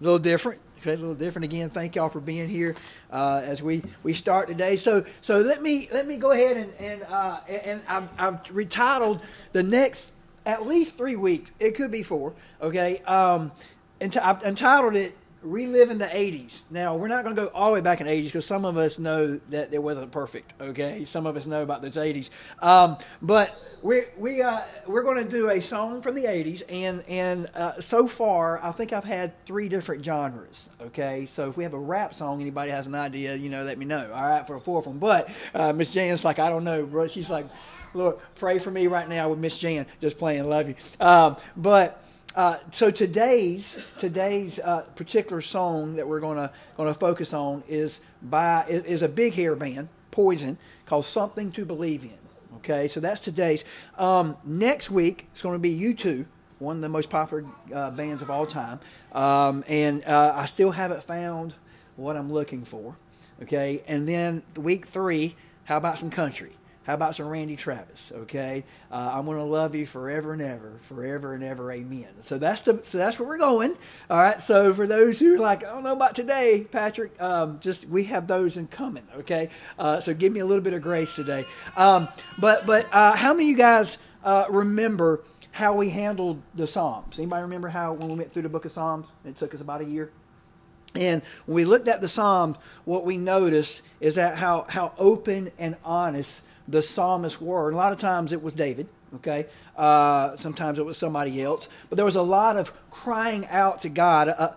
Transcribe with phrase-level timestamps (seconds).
[0.00, 0.60] a little different.
[0.80, 1.70] Okay, a little different again.
[1.70, 2.76] Thank y'all for being here
[3.10, 4.76] uh, as we, we start today.
[4.76, 9.22] So so let me let me go ahead and and uh, and I've, I've retitled
[9.52, 10.12] the next
[10.44, 11.52] at least three weeks.
[11.58, 12.34] It could be four.
[12.62, 13.50] Okay, um,
[14.00, 15.16] ent- I've entitled it
[15.46, 16.70] reliving the 80s.
[16.70, 18.64] Now, we're not going to go all the way back in the 80s because some
[18.64, 21.04] of us know that it wasn't perfect, okay?
[21.04, 22.30] Some of us know about those 80s.
[22.62, 27.04] Um, but we, we, uh, we're going to do a song from the 80s, and,
[27.08, 31.26] and uh, so far, I think I've had three different genres, okay?
[31.26, 33.84] So if we have a rap song, anybody has an idea, you know, let me
[33.84, 34.98] know, all right, for a fourth one.
[34.98, 37.06] But uh, Miss Jan's like, I don't know, bro.
[37.06, 37.46] She's like,
[37.94, 40.74] Lord, pray for me right now with Miss Jan, just playing, love you.
[41.00, 42.02] Um, but
[42.36, 48.64] uh, so today's today's uh, particular song that we're gonna gonna focus on is by
[48.68, 52.18] is, is, a big hair band, Poison, called "Something to Believe in."
[52.56, 53.64] Okay, so that's today's.
[53.96, 56.26] Um, next week it's to be U2,
[56.58, 57.44] one of the most popular
[57.74, 58.80] uh, bands of all time,
[59.12, 61.54] um, and uh, I still haven't found
[61.96, 62.98] what I'm looking for.
[63.42, 66.52] Okay, and then week three, how about some country?
[66.86, 68.12] How about some Randy Travis?
[68.14, 71.72] Okay, uh, I'm going to love you forever and ever, forever and ever.
[71.72, 72.06] Amen.
[72.20, 73.76] So that's the so that's where we're going.
[74.08, 74.40] All right.
[74.40, 78.04] So for those who are like, I don't know about today, Patrick, um, just we
[78.04, 79.02] have those in common.
[79.16, 79.50] Okay.
[79.76, 81.44] Uh, so give me a little bit of grace today.
[81.76, 82.06] Um,
[82.40, 85.24] but but uh, how many of you guys uh, remember?
[85.50, 87.18] How we handled the Psalms?
[87.18, 89.10] Anybody remember how when we went through the book of Psalms?
[89.24, 90.12] It took us about a year.
[90.94, 95.50] And when we looked at the Psalms, what we noticed is that how, how open
[95.58, 97.68] and honest the psalmists were.
[97.68, 99.46] And a lot of times it was David, okay?
[99.76, 101.68] Uh, sometimes it was somebody else.
[101.88, 104.28] But there was a lot of crying out to God.
[104.28, 104.50] Uh,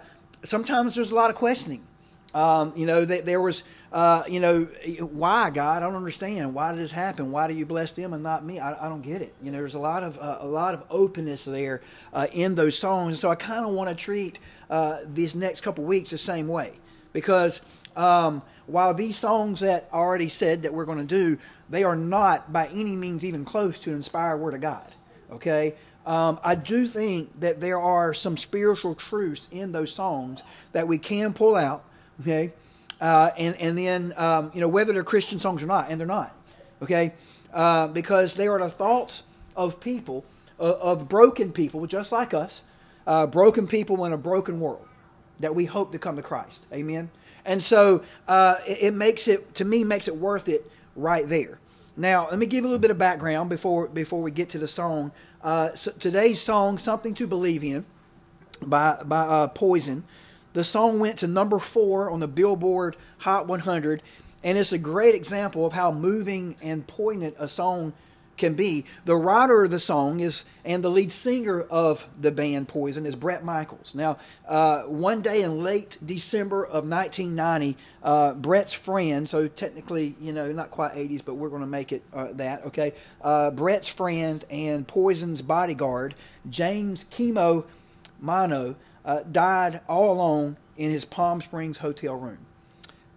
[0.43, 1.85] sometimes there's a lot of questioning.
[2.33, 4.65] Um, you know, they, there was, uh, you know,
[4.99, 5.81] why God?
[5.81, 6.53] I don't understand.
[6.53, 7.31] Why did this happen?
[7.31, 8.59] Why do you bless them and not me?
[8.59, 9.33] I, I don't get it.
[9.41, 11.81] You know, there's a lot of uh, a lot of openness there
[12.13, 13.19] uh, in those songs.
[13.19, 14.37] So I kind of want to treat
[14.69, 16.73] uh, these next couple weeks the same way
[17.13, 17.61] because
[17.95, 21.37] um, while these songs that I already said that we're going to do
[21.69, 24.87] they are not by any means even close to an inspired word of God.
[25.31, 25.75] Okay?
[26.05, 30.97] Um, I do think that there are some spiritual truths in those songs that we
[30.97, 31.83] can pull out,
[32.21, 32.51] okay?
[32.99, 36.07] Uh, and, and then, um, you know, whether they're Christian songs or not, and they're
[36.07, 36.35] not,
[36.81, 37.13] okay?
[37.53, 39.21] Uh, because they are the thoughts
[39.55, 40.25] of people,
[40.59, 42.63] uh, of broken people, just like us,
[43.05, 44.87] uh, broken people in a broken world
[45.39, 46.65] that we hope to come to Christ.
[46.73, 47.11] Amen?
[47.45, 51.59] And so uh, it, it makes it, to me, makes it worth it right there.
[51.97, 54.69] Now, let me give a little bit of background before before we get to the
[54.69, 55.11] song.
[55.43, 57.85] Uh, so today's song, "Something to Believe in,"
[58.61, 60.05] by by uh, Poison.
[60.53, 64.01] The song went to number four on the Billboard Hot 100,
[64.43, 67.93] and it's a great example of how moving and poignant a song
[68.39, 68.85] can be.
[69.05, 73.15] The writer of the song is and the lead singer of the band Poison is
[73.15, 73.93] Bret Michaels.
[73.93, 74.17] Now,
[74.47, 80.51] uh, one day in late December of 1990, uh, Bret's friend, so technically, you know,
[80.51, 82.93] not quite 80s, but we're going to make it uh, that, okay?
[83.21, 86.15] Uh, Bret's friend and Poison's bodyguard,
[86.49, 87.65] James Kimo
[88.23, 88.75] Maano,
[89.05, 92.39] uh, died all alone in his Palm Springs hotel room.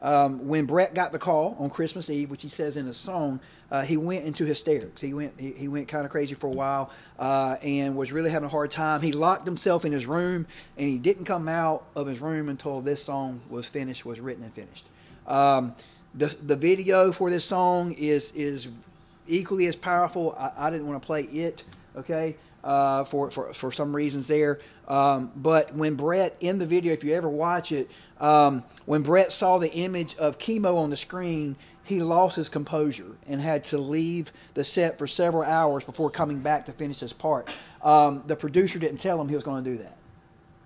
[0.03, 3.39] Um, when Bret got the call on Christmas Eve, which he says in a song,
[3.71, 5.01] uh, he went into hysterics.
[5.01, 6.91] He went he, he went kind of crazy for a while
[7.21, 9.01] uh, and was really having a hard time.
[9.01, 10.47] He locked himself in his room
[10.77, 14.43] and he didn't come out of his room until this song was finished, was written
[14.43, 14.87] and finished.
[15.27, 15.75] Um,
[16.15, 18.69] the the video for this song is is
[19.29, 20.35] equally as powerful.
[20.37, 21.63] I, I didn't want to play it,
[21.97, 24.61] okay, uh, for, for for some reasons there.
[24.89, 27.91] Um, but when Bret, in the video, if you ever watch it,
[28.21, 33.17] um, when Bret saw the image of Kimo on the screen, he lost his composure
[33.27, 37.13] and had to leave the set for several hours before coming back to finish his
[37.13, 37.55] part.
[37.83, 39.97] Um, the producer didn't tell him he was going to do that,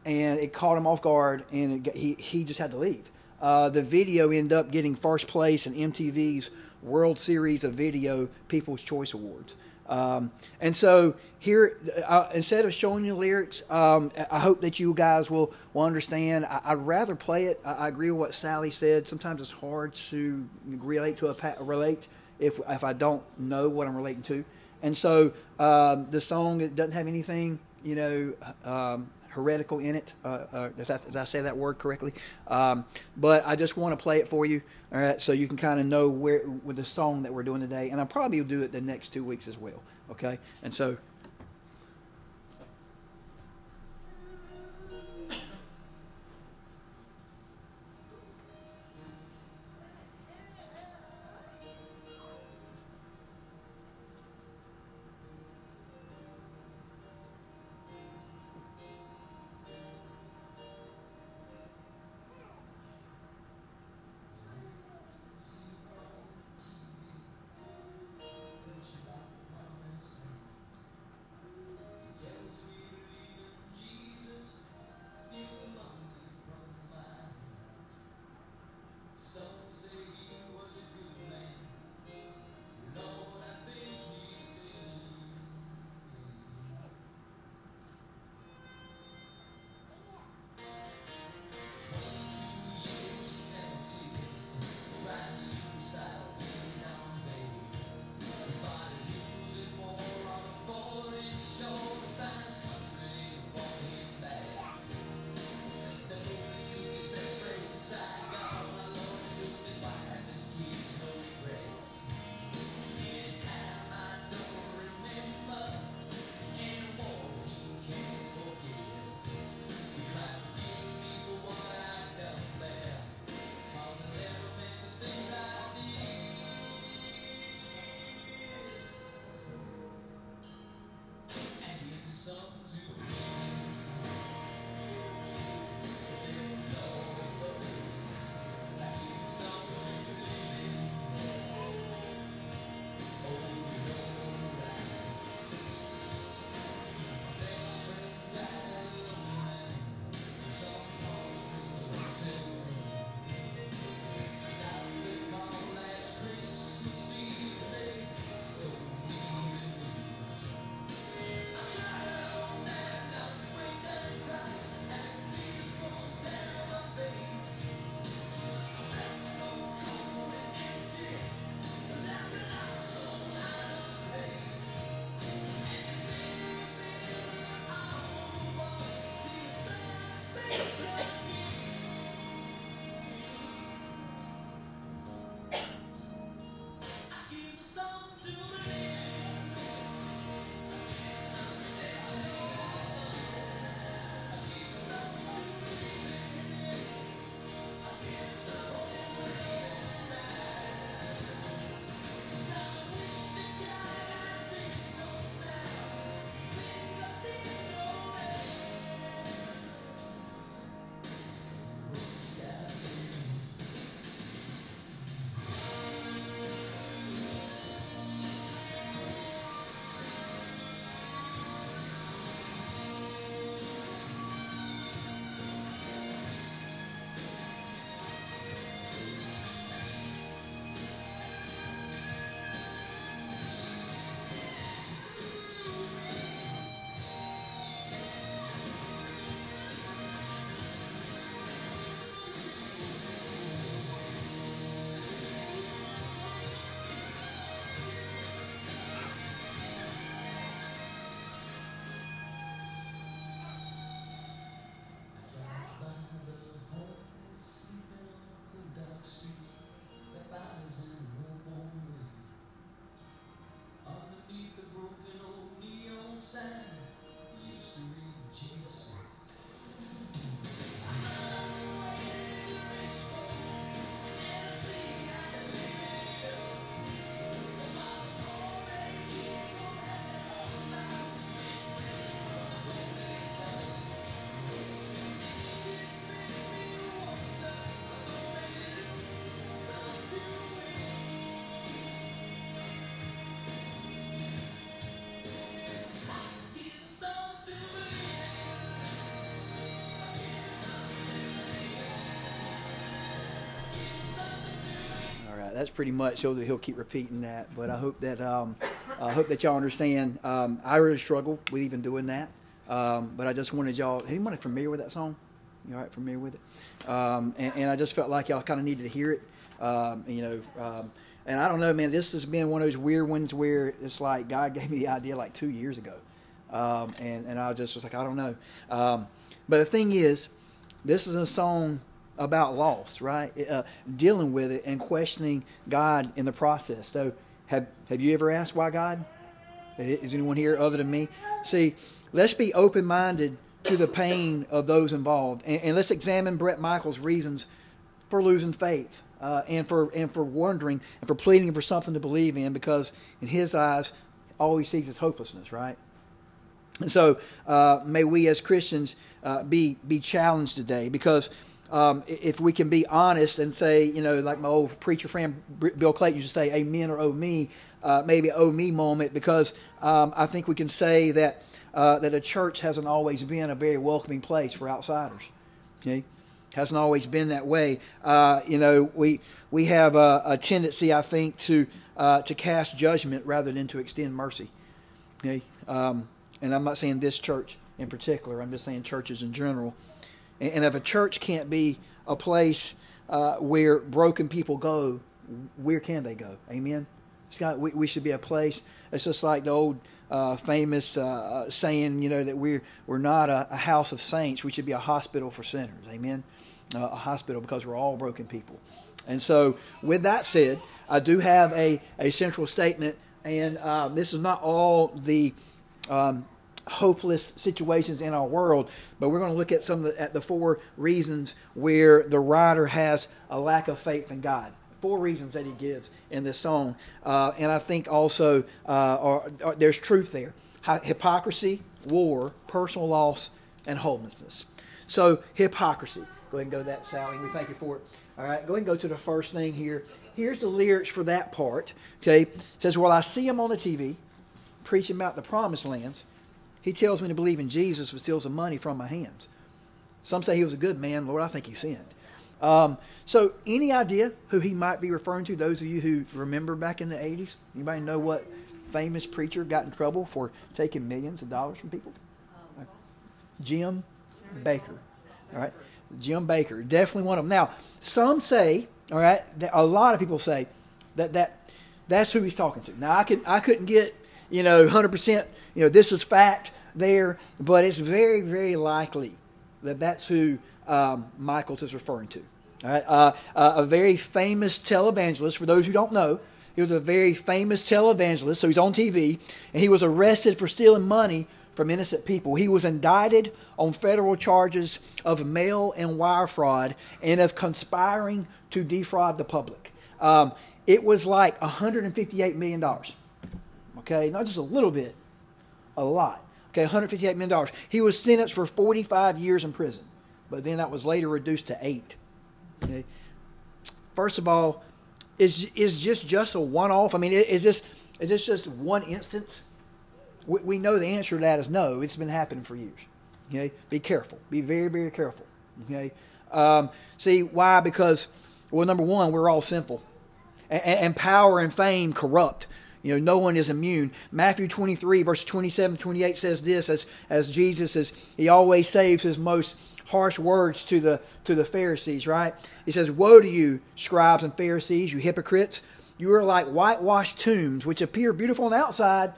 [0.05, 3.11] and it caught him off guard, and it, he he just had to leave.
[3.41, 6.51] Uh, the video ended up getting first place in MTV's
[6.83, 9.56] World Series of Video People's Choice Awards.
[9.89, 14.95] Um, and so here, uh, instead of showing you lyrics, um, I hope that you
[14.95, 16.47] guys will, will understand.
[16.47, 17.61] I, would rather play it.
[17.65, 19.06] I, I, agree with what Sally said.
[19.06, 23.97] Sometimes it's hard to relate to a relate if if I don't know what I'm
[23.97, 24.44] relating to.
[24.83, 28.35] And so um, the song it doesn't have anything, you know,
[28.65, 30.12] um, heretical in it.
[30.25, 32.12] Uh, uh, if, if, I say that word correctly,
[32.49, 32.85] um,
[33.17, 34.62] but I just want to play it for you,
[34.93, 37.61] all right, so you can kind of know where with the song that we're doing
[37.61, 39.83] today, and I'll probably do it the next two weeks as well.
[40.11, 40.97] Okay, and so
[305.67, 307.49] that's pretty much so that he'll keep repeating that.
[307.56, 308.55] But I hope that um,
[309.01, 310.20] I hope that y'all understand.
[310.23, 312.29] Um, I really struggle with even doing that.
[312.69, 314.01] Um, but I just wanted y'all.
[314.06, 315.17] Anyone familiar with that song?
[315.69, 315.91] You all right?
[315.91, 316.89] Familiar with it?
[316.89, 319.23] Um, and, and, I just felt like y'all kind of needed to hear it.
[319.61, 320.93] Um, you know, um,
[321.27, 321.91] and I don't know, man.
[321.91, 324.89] This has been one of those weird ones where it's like God gave me the
[324.89, 325.94] idea like two years ago,
[326.53, 328.37] um, and and I just was like, I don't know.
[329.49, 330.29] But the thing is,
[330.85, 331.81] this is a song
[332.19, 333.32] about loss, right?
[333.49, 333.63] Uh,
[333.96, 336.87] dealing with it and questioning God in the process.
[336.89, 337.13] So,
[337.46, 339.05] have have you ever asked why God?
[339.79, 341.08] Is anyone here other than me?
[341.43, 341.75] See,
[342.13, 346.61] let's be open minded to the pain of those involved, and, and, let's examine Bret
[346.61, 347.46] Michaels' reasons
[348.08, 352.01] for losing faith, uh, and for and for wondering and for pleading for something to
[352.01, 353.93] believe in, because in his eyes,
[354.39, 355.77] all he sees is hopelessness, right?
[356.81, 361.31] And so, uh, may we as Christians uh, be be challenged today, because
[361.70, 365.43] um, if we can be honest and say, you know, like my old preacher friend
[365.79, 367.51] Bill Clayton used to say, "Amen" or "Oh me,"
[367.82, 371.43] uh, maybe "Oh me" moment, because um, I think we can say that
[371.75, 375.23] uh, that a church hasn't always been a very welcoming place for outsiders.
[375.81, 376.05] Okay,
[376.55, 377.81] hasn't always been that way.
[378.05, 379.20] Uh, you know, we
[379.51, 383.79] we have a, a tendency, I think, to uh, to cast judgment rather than to
[383.79, 384.49] extend mercy.
[385.20, 386.08] Okay, um,
[386.41, 388.41] and I'm not saying this church in particular.
[388.41, 389.75] I'm just saying churches in general.
[390.40, 392.74] And, if a church can't be a place
[393.08, 395.00] uh, where broken people go,
[395.56, 396.36] where can they go?
[396.50, 396.86] Amen.
[397.38, 398.62] Got, we, we should be a place.
[398.93, 399.78] It's just like the old
[400.10, 404.00] uh, famous uh, uh, saying, you know, that we're we're not a, a, house of
[404.00, 404.44] saints.
[404.44, 405.84] We should be a hospital for sinners.
[405.90, 406.22] Amen.
[406.74, 408.58] Uh, a hospital because we're all broken people.
[409.08, 414.12] And so, with that said, I do have a, a central statement, and um, this
[414.12, 415.32] is not all the
[415.88, 416.24] um,
[416.67, 420.13] hopeless situations in our world, but we're going to look at some of the, at
[420.13, 425.32] the four reasons where the writer has a lack of faith in God four reasons
[425.32, 426.77] that he gives in this song.
[427.03, 430.32] Uh, and I think also uh, are, are, there's truth there
[430.82, 433.31] hypocrisy, war, personal loss,
[433.67, 434.46] and homelessness.
[434.87, 436.03] So, hypocrisy.
[436.31, 437.19] Go ahead and go to that, Sally.
[437.19, 437.82] We thank you for it.
[438.19, 439.85] All right, go ahead and go to the first thing here.
[440.17, 441.73] Here's the lyrics for that part.
[442.03, 443.94] Okay, it says, Well, I see him on the TV
[444.65, 446.05] preaching about the promised lands.
[446.67, 449.29] He tells me to believe in Jesus, but steals the money from my hands.
[450.03, 451.06] Some say he was a good man.
[451.06, 451.85] Lord, I think he sinned.
[452.43, 455.37] Um, so, any idea who he might be referring to?
[455.37, 457.37] Those of you who remember back in the 80s?
[457.55, 458.27] Anybody know what
[458.73, 461.93] famous preacher got in trouble for taking millions of dollars from people?
[463.41, 463.85] Jim
[464.43, 464.77] Bakker.
[465.35, 465.53] All right.
[466.01, 466.67] Jim Bakker.
[466.67, 467.29] Definitely one of them.
[467.29, 469.20] Now, some say, all right,
[469.53, 470.49] a lot of people say
[470.96, 471.49] that, that
[471.87, 472.81] that's who he's talking to.
[472.81, 473.94] Now, I, could, I couldn't get,
[474.31, 479.13] you know, 100%, you know, this is fact there, but it's very, very likely
[479.63, 482.22] that that's who um, Michaels is referring to.
[482.63, 485.39] All right, uh, uh, a very famous televangelist.
[485.39, 486.20] For those who don't know,
[486.55, 488.36] he was a very famous televangelist.
[488.36, 489.19] So he's on TV,
[489.53, 492.34] and he was arrested for stealing money from innocent people.
[492.34, 498.63] He was indicted on federal charges of mail and wire fraud and of conspiring to
[498.63, 499.72] defraud the public.
[500.01, 500.32] Um,
[500.67, 502.63] it was like $158 million.
[503.79, 504.94] Okay, not just a little bit,
[505.77, 506.23] a lot.
[506.51, 507.49] Okay, $158 million.
[507.69, 509.87] He was sentenced for 45 years in prison
[510.31, 511.97] but then that was later reduced to eight.
[512.64, 512.85] Okay?
[513.95, 514.62] First of all,
[515.18, 516.95] is is just just a one off?
[516.95, 517.62] I mean, is this
[518.01, 519.45] is this just one instance?
[520.27, 521.81] We, we know the answer to that is no.
[521.81, 522.79] It's been happening for years.
[523.31, 524.18] Okay, be careful.
[524.31, 525.25] Be very very careful.
[525.64, 525.92] Okay,
[526.33, 527.61] um, see why?
[527.61, 528.09] Because
[528.51, 529.83] well, number one, we're all sinful,
[530.51, 532.47] and, and power and fame corrupt.
[532.87, 533.90] You know, no one is immune.
[534.12, 539.18] Matthew 23, verse 27 28 says this as, as Jesus is, he always saves his
[539.18, 542.33] most harsh words to the to the Pharisees, right?
[542.64, 545.62] He says, "Woe to you, scribes and Pharisees, you hypocrites!
[545.98, 549.12] You are like whitewashed tombs, which appear beautiful on the outside,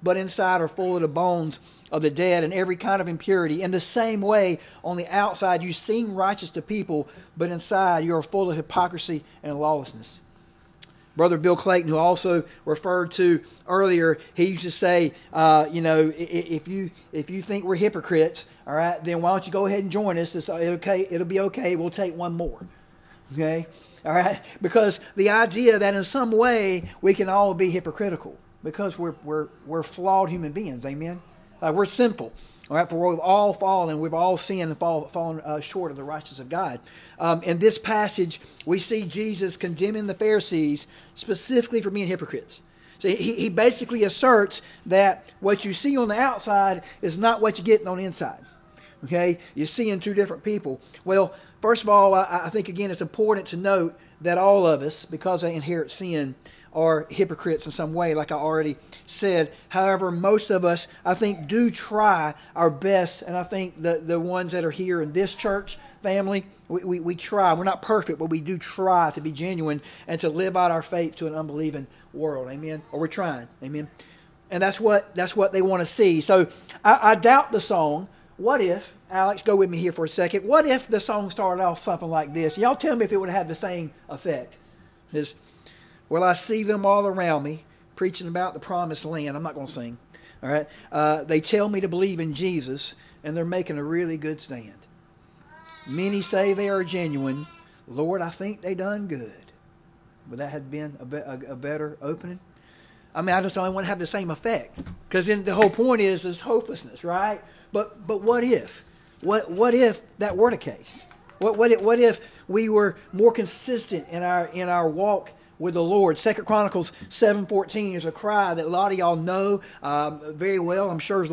[0.00, 1.58] but inside are full of the bones
[1.90, 3.62] of the dead and every kind of impurity.
[3.62, 8.14] In the same way, on the outside you seem righteous to people, but inside you
[8.14, 10.20] are full of hypocrisy and lawlessness."
[11.18, 16.10] Brother Bill Clayton, who also referred to earlier, he used to say, uh, you know,
[16.16, 19.80] if you if you think we're hypocrites, all right, then why don't you go ahead
[19.80, 20.34] and join us?
[20.36, 21.06] It's okay.
[21.10, 21.74] It'll be okay.
[21.74, 22.64] We'll take one more.
[23.32, 23.66] Okay,
[24.06, 28.98] all right, because the idea that in some way we can all be hypocritical because
[28.98, 30.86] we're we're we're flawed human beings.
[30.86, 31.20] Amen.
[31.60, 32.32] Uh, we're sinful.
[32.70, 35.96] All right, for we've all fallen, we've all sinned and fall, fallen uh, short of
[35.96, 36.80] the righteousness of God.
[37.18, 42.62] Um, in this passage, we see Jesus condemning the Pharisees specifically for being hypocrites.
[42.98, 47.58] So he, he basically asserts that what you see on the outside is not what
[47.58, 48.40] you get on the inside.
[49.04, 50.80] Okay, you're seeing two different people.
[51.04, 54.82] Well, first of all, I, I think again it's important to note that all of
[54.82, 56.34] us, because they inherit sin,
[56.72, 59.52] are hypocrites in some way, like I already said.
[59.68, 64.20] However, most of us, I think, do try our best, and I think the, the
[64.20, 67.54] ones that are here in this church family, we, we, we try.
[67.54, 70.82] We're not perfect, but we do try to be genuine and to live out our
[70.82, 72.48] faith to an unbelieving world.
[72.48, 72.82] Amen.
[72.92, 73.48] Or we're trying.
[73.62, 73.88] Amen.
[74.50, 76.20] And that's what that's what they want to see.
[76.20, 76.48] So
[76.84, 78.08] I, I doubt the song.
[78.38, 80.46] What if, Alex, go with me here for a second.
[80.46, 82.56] What if the song started off something like this?
[82.56, 84.58] Y'all tell me if it would have the same effect.
[85.12, 85.34] Is
[86.08, 87.64] well, I see them all around me
[87.96, 89.36] preaching about the promised land.
[89.36, 89.98] I'm not going to sing.
[90.42, 90.68] All right.
[90.92, 94.74] Uh, they tell me to believe in Jesus, and they're making a really good stand.
[95.86, 97.46] Many say they are genuine.
[97.88, 99.32] Lord, I think they done good.
[100.30, 102.38] Would that have been a, be- a, a better opening?
[103.14, 105.70] I mean, I just don't want to have the same effect because then the whole
[105.70, 107.40] point is is hopelessness, right?
[107.72, 108.84] But but what if?
[109.22, 111.06] What what if that were the case?
[111.38, 115.74] What what if, what if we were more consistent in our in our walk with
[115.74, 116.18] the Lord?
[116.18, 120.58] Second Chronicles seven fourteen is a cry that a lot of y'all know um, very
[120.58, 120.90] well.
[120.90, 121.26] I'm sure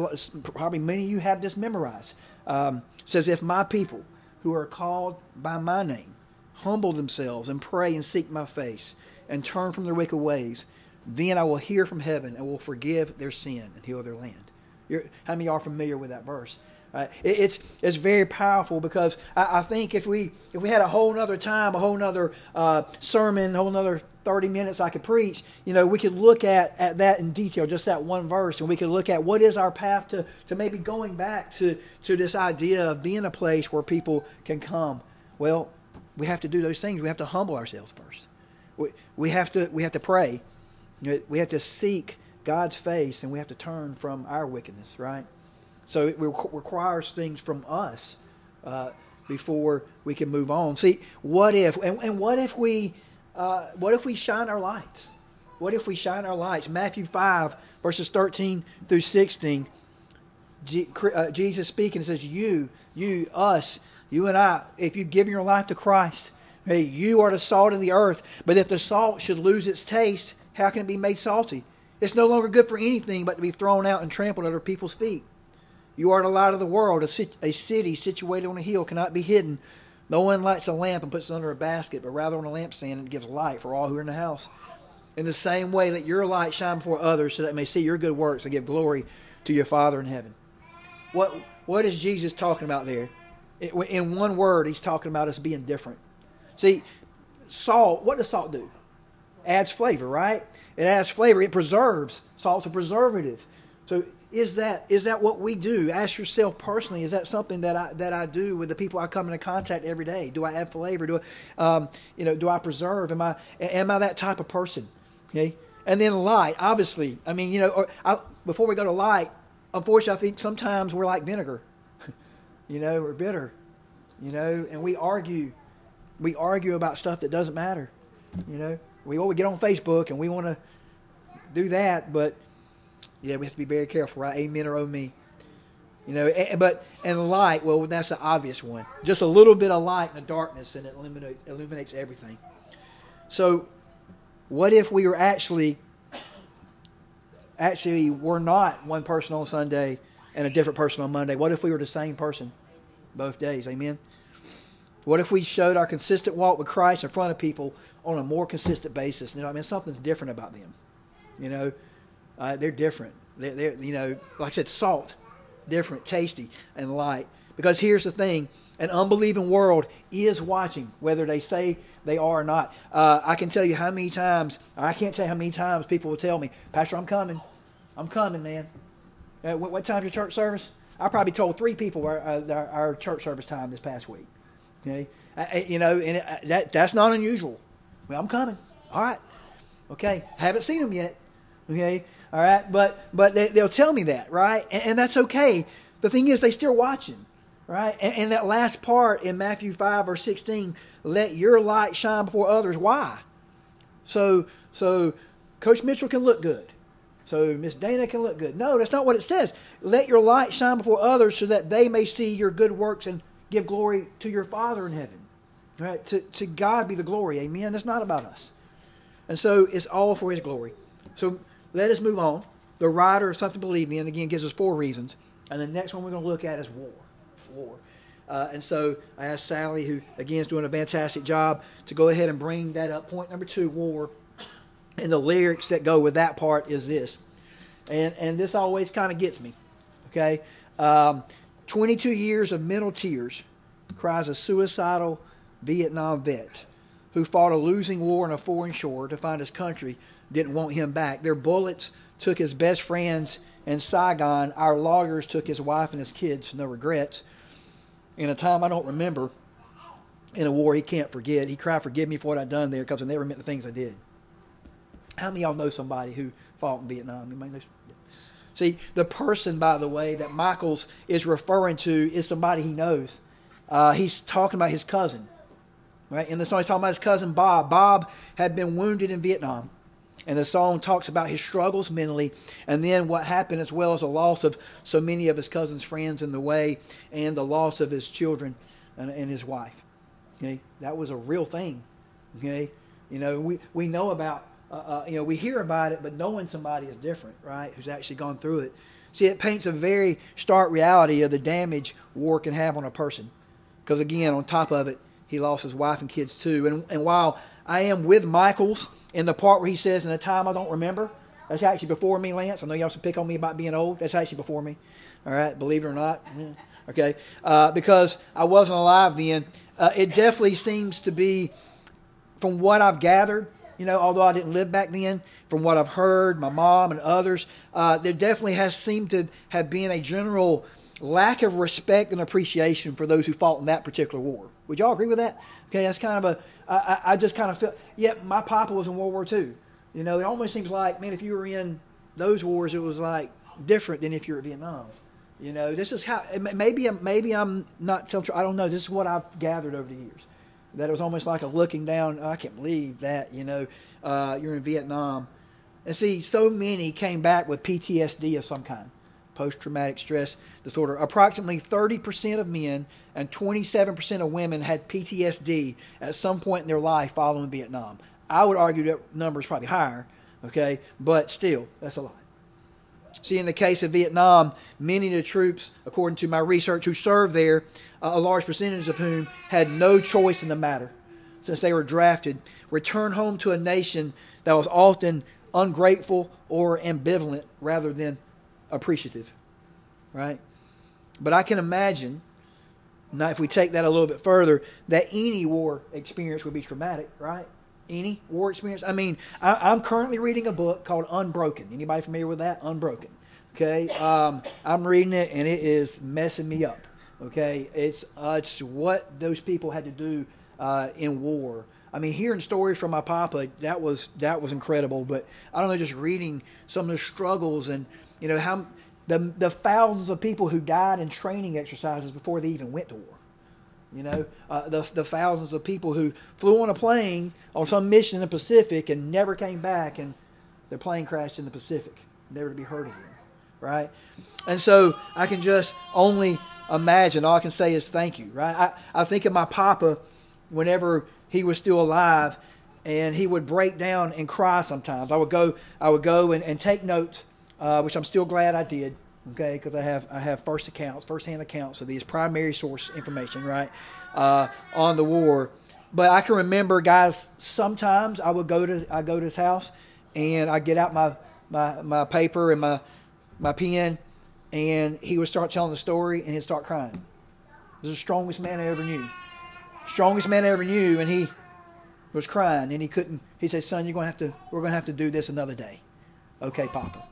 [0.44, 2.15] probably many of you have this memorized.
[2.48, 4.03] Um, says, "If my people
[4.44, 6.15] who are called by my name
[6.53, 8.96] humble themselves and pray and seek my face
[9.27, 10.65] and turn from their wicked ways,
[11.05, 14.51] then I will hear from heaven and will forgive their sin and heal their land.
[14.88, 16.60] You're, how many are familiar with that verse?
[16.95, 20.87] It, it's it's very powerful because I, I, think if we if we had a
[20.87, 25.03] whole nother time, a whole nother uh, sermon, a whole nother thirty minutes I could
[25.03, 28.59] preach, you know, we could look at, at that in detail, just that one verse,
[28.59, 31.77] and we could look at what is our path to, to maybe going back to,
[32.03, 35.01] to this idea of being a place where people can come.
[35.37, 35.69] Well,
[36.17, 37.01] we have to do those things.
[37.01, 38.27] We have to humble ourselves first.
[38.77, 40.41] We, we have to we have to pray.
[41.29, 44.97] We have to seek God's face, and we have to turn from our wickedness.
[44.97, 45.25] Right.
[45.85, 48.17] So it requires things from us
[48.63, 48.89] uh,
[49.27, 50.75] before we can move on.
[50.75, 52.93] See, what if and, and what if we
[53.35, 55.11] uh, what if we shine our lights?
[55.59, 56.67] What if we shine our lights?
[56.67, 59.67] Matthew five verses thirteen through sixteen.
[61.13, 64.63] Uh, Jesus speaking says, "You, you, us, you and I.
[64.79, 66.31] If you give your life to Christ,
[66.65, 68.23] hey, you are the salt of the earth.
[68.47, 71.63] But if the salt should lose its taste, how can it be made salty?
[72.01, 74.95] It's no longer good for anything but to be thrown out and trampled under people's
[74.95, 75.23] feet."
[75.95, 77.03] You are the light of the world.
[77.03, 79.59] A, city situated on a hill cannot be hidden.
[80.09, 82.49] No one lights a lamp and puts it under a basket, but rather on a
[82.49, 84.49] lampstand and gives light for all who are in the house.
[85.15, 87.81] In the same way, let your light shine before others so that they may see
[87.81, 89.05] your good works and give glory
[89.45, 90.35] to your Father in heaven.
[91.13, 91.33] What,
[91.65, 93.09] what is Jesus talking about there?
[93.61, 95.97] In one word, he's talking about us being different.
[96.57, 96.83] See,
[97.47, 98.69] salt, what does salt do?
[99.45, 100.43] Adds flavor, right?
[100.75, 101.41] It adds flavor.
[101.41, 102.21] It preserves.
[102.35, 103.45] Salt's a preservative.
[103.85, 105.91] So is that is that what we do?
[105.91, 107.03] Ask yourself personally.
[107.03, 109.86] Is that something that I that I do with the people I come into contact
[109.86, 110.29] every day?
[110.29, 111.08] Do I add flavor?
[111.08, 111.20] Do
[111.58, 113.12] I, um, you know, do I preserve?
[113.12, 114.88] Am I am I that type of person?
[115.29, 116.55] Okay, and then light.
[116.59, 119.31] Obviously, I mean, you know, I, before we go to light,
[119.74, 121.61] unfortunately, I think sometimes we're like vinegar.
[122.68, 123.53] you know, we're bitter.
[124.22, 125.51] You know, and we argue.
[126.20, 127.92] We argue about stuff that doesn't matter.
[128.50, 130.57] You know, we always get on Facebook and we want to
[131.53, 132.35] do that, but
[133.25, 134.35] yeah, we have to be very careful, right?
[134.38, 135.11] Amen or oh me.
[136.07, 138.85] You know, but and light, well, that's the obvious one.
[139.03, 142.38] Just a little bit of light in the darkness, and it illuminates, illuminates everything.
[143.27, 143.68] So,
[144.50, 145.77] what if we were actually,
[147.57, 149.98] actually, we're not one person on Sunday
[150.35, 151.35] and a different person on Monday?
[151.35, 152.51] What if we were the same person
[153.16, 153.68] both days?
[153.68, 153.98] Amen.
[155.05, 158.24] What if we showed our consistent walk with Christ in front of people on a
[158.24, 159.35] more consistent basis?
[159.35, 160.72] You know, I mean, something's different about them.
[161.40, 161.72] You know,
[162.39, 163.13] uh, they're different.
[163.37, 165.15] They're, they're, you know, like I said, salt,
[165.67, 167.27] different, tasty, and light.
[167.55, 172.43] Because here's the thing an unbelieving world is watching, whether they say they are or
[172.43, 172.75] not.
[172.91, 175.85] Uh, I can tell you how many times, I can't tell you how many times
[175.85, 177.39] people will tell me, Pastor, I'm coming.
[177.98, 178.67] I'm coming, man.
[179.43, 180.71] Uh, what, what time's your church service?
[181.00, 184.25] I probably told three people our, uh, our, our church service time this past week.
[184.81, 185.07] Okay,
[185.67, 187.59] you know, and it, that that's not unusual.
[188.07, 188.57] Well, I'm coming.
[188.91, 189.17] All right.
[189.91, 191.15] Okay, haven't seen them yet.
[191.69, 194.65] Okay, all right, but but they, will tell me that, right?
[194.71, 195.65] And, and, that's okay.
[196.01, 197.25] The thing is, they still watching,
[197.65, 197.97] right?
[197.99, 202.47] And, and that last part in Matthew five or sixteen, let your light shine before
[202.47, 202.77] others.
[202.77, 203.19] Why?
[204.03, 205.13] So so
[205.59, 206.67] Coach Mitchell can look good.
[207.25, 208.55] So Miss Dana can look good.
[208.55, 209.55] No, that's not what it says.
[209.81, 213.23] Let your light shine before others so that they may see your good works and
[213.49, 215.17] give glory to your Father in heaven.
[215.79, 216.05] Right?
[216.05, 217.39] To, to God be the glory.
[217.39, 217.73] Amen.
[217.73, 218.53] That's not about us.
[219.27, 220.73] And so it's all for his glory.
[221.15, 221.39] So
[221.75, 222.42] let us move on.
[222.79, 225.16] The writer of Something Believe in, again, gives us four reasons.
[225.51, 226.92] And the next one we're going to look at is war.
[227.53, 227.75] War.
[228.27, 232.09] Uh, and so I asked Sally, who again is doing a fantastic job, to go
[232.09, 233.09] ahead and bring that up.
[233.09, 234.09] Point number two, war.
[234.98, 237.18] And the lyrics that go with that part is this.
[237.92, 239.53] And, and this always kind of gets me.
[240.09, 240.42] Okay?
[240.79, 241.24] Um,
[241.68, 243.44] 22 years of mental tears,
[243.98, 245.20] cries a suicidal
[245.61, 246.66] Vietnam vet
[247.14, 249.96] who fought a losing war on a foreign shore to find his country
[250.31, 251.24] didn't want him back.
[251.24, 254.51] Their bullets took his best friends in Saigon.
[254.53, 257.24] Our loggers took his wife and his kids, no regrets.
[258.18, 259.29] In a time I don't remember,
[260.33, 262.83] in a war he can't forget, he cried, Forgive me for what I've done there
[262.83, 263.96] because I never meant the things I did.
[265.18, 267.51] How many of y'all know somebody who fought in Vietnam?
[268.53, 273.20] See, the person, by the way, that Michaels is referring to is somebody he knows.
[273.68, 275.27] Uh, he's talking about his cousin,
[276.09, 276.27] right?
[276.29, 277.70] In the song, he's talking about his cousin Bob.
[277.70, 279.70] Bob had been wounded in Vietnam.
[280.27, 282.31] And the song talks about his struggles mentally,
[282.66, 285.83] and then what happened, as well as the loss of so many of his cousin's
[285.83, 286.79] friends in the way,
[287.11, 288.55] and the loss of his children
[288.98, 289.83] and, and his wife.
[290.38, 291.83] Okay, that was a real thing.
[292.38, 292.72] Okay,
[293.11, 296.14] you know we we know about uh, uh, you know we hear about it, but
[296.14, 297.72] knowing somebody is different, right?
[297.75, 298.74] Who's actually gone through it.
[299.11, 302.92] See, it paints a very stark reality of the damage war can have on a
[302.92, 303.31] person.
[303.81, 306.68] Because again, on top of it, he lost his wife and kids too.
[306.68, 310.17] And, and while I am with Michaels in the part where he says, in a
[310.17, 311.09] time I don't remember,
[311.49, 312.63] that's actually before me, Lance.
[312.63, 313.99] I know y'all should pick on me about being old.
[313.99, 314.77] That's actually before me.
[315.25, 316.21] All right, believe it or not.
[316.89, 319.45] Okay, uh, because I wasn't alive then.
[319.77, 321.51] Uh, it definitely seems to be,
[322.39, 323.47] from what I've gathered,
[323.77, 326.99] you know, although I didn't live back then, from what I've heard, my mom and
[326.99, 330.65] others, uh, there definitely has seemed to have been a general
[331.01, 334.47] lack of respect and appreciation for those who fought in that particular war.
[334.67, 335.41] Would y'all agree with that?
[335.69, 336.39] Okay, that's kind of a.
[336.67, 337.73] I, I just kind of feel.
[337.95, 339.53] Yeah, my papa was in World War II.
[339.93, 341.79] You know, it almost seems like, man, if you were in
[342.17, 343.31] those wars, it was like
[343.65, 344.87] different than if you're in Vietnam.
[345.39, 346.23] You know, this is how.
[346.53, 348.27] Maybe, maybe I'm not telling.
[348.33, 348.67] I don't know.
[348.67, 350.27] This is what I've gathered over the years.
[350.75, 352.19] That it was almost like a looking down.
[352.21, 353.33] Oh, I can't believe that.
[353.33, 353.67] You know,
[354.03, 355.27] uh, you're in Vietnam,
[355.85, 358.89] and see, so many came back with PTSD of some kind
[359.35, 360.95] post traumatic stress disorder.
[360.95, 366.79] Approximately 30% of men and 27% of women had PTSD at some point in their
[366.79, 368.00] life following Vietnam.
[368.29, 370.07] I would argue that number is probably higher,
[370.45, 372.15] okay, but still, that's a lot.
[373.21, 376.93] See, in the case of Vietnam, many of the troops, according to my research, who
[376.93, 377.63] served there,
[378.01, 380.91] a large percentage of whom had no choice in the matter
[381.41, 382.37] since they were drafted,
[382.71, 388.17] returned home to a nation that was often ungrateful or ambivalent rather than
[388.75, 389.31] appreciative,
[390.14, 390.40] right?
[391.20, 392.22] But I can imagine,
[393.11, 396.61] now if we take that a little bit further, that any war experience would be
[396.61, 397.46] traumatic, right?
[397.90, 398.83] Any war experience.
[398.83, 401.70] I mean, I, am currently reading a book called Unbroken.
[401.72, 402.59] Anybody familiar with that?
[402.64, 403.11] Unbroken.
[403.55, 406.79] Okay, um, I'm reading it and it is messing me up.
[407.22, 410.25] Okay, it's uh, it's what those people had to do
[410.59, 411.66] uh, in war.
[411.94, 415.05] I mean, hearing stories from my papa that was that was incredible.
[415.05, 417.85] But I don't know, just reading some of the struggles and
[418.19, 418.65] you know how
[419.07, 422.95] the the thousands of people who died in training exercises before they even went to
[422.95, 423.15] war.
[423.93, 427.89] You know, uh, the the thousands of people who flew on a plane on some
[427.89, 430.13] mission in the Pacific and never came back, and
[430.69, 431.95] their plane crashed in the Pacific,
[432.31, 432.99] never to be heard again.
[433.61, 433.89] Right,
[434.47, 436.37] and so I can just only
[436.71, 437.23] imagine.
[437.23, 438.25] All I can say is thank you.
[438.33, 439.97] Right, I I think of my papa
[440.49, 442.37] whenever he was still alive,
[442.83, 445.11] and he would break down and cry sometimes.
[445.11, 447.25] I would go I would go and, and take notes
[447.59, 448.96] uh, which I'm still glad I did.
[449.31, 452.91] Okay, because I have I have first accounts, first hand accounts of these primary source
[452.96, 453.70] information, right,
[454.13, 455.50] uh, on the war.
[455.91, 457.31] But I can remember, guys.
[457.39, 459.72] Sometimes I would go to I go to his house,
[460.15, 461.15] and I get out my
[461.50, 462.79] my, my paper and my
[463.39, 463.98] my pen,
[464.53, 467.03] and he would start telling the story, and he'd start crying.
[467.81, 469.03] This is the strongest man I ever knew,
[469.87, 471.27] strongest man I ever knew, and he
[472.13, 473.22] was crying, and he couldn't.
[473.39, 474.33] He said, "Son, you're gonna have to.
[474.51, 475.79] We're gonna have to do this another day."
[476.41, 477.03] Okay, Papa.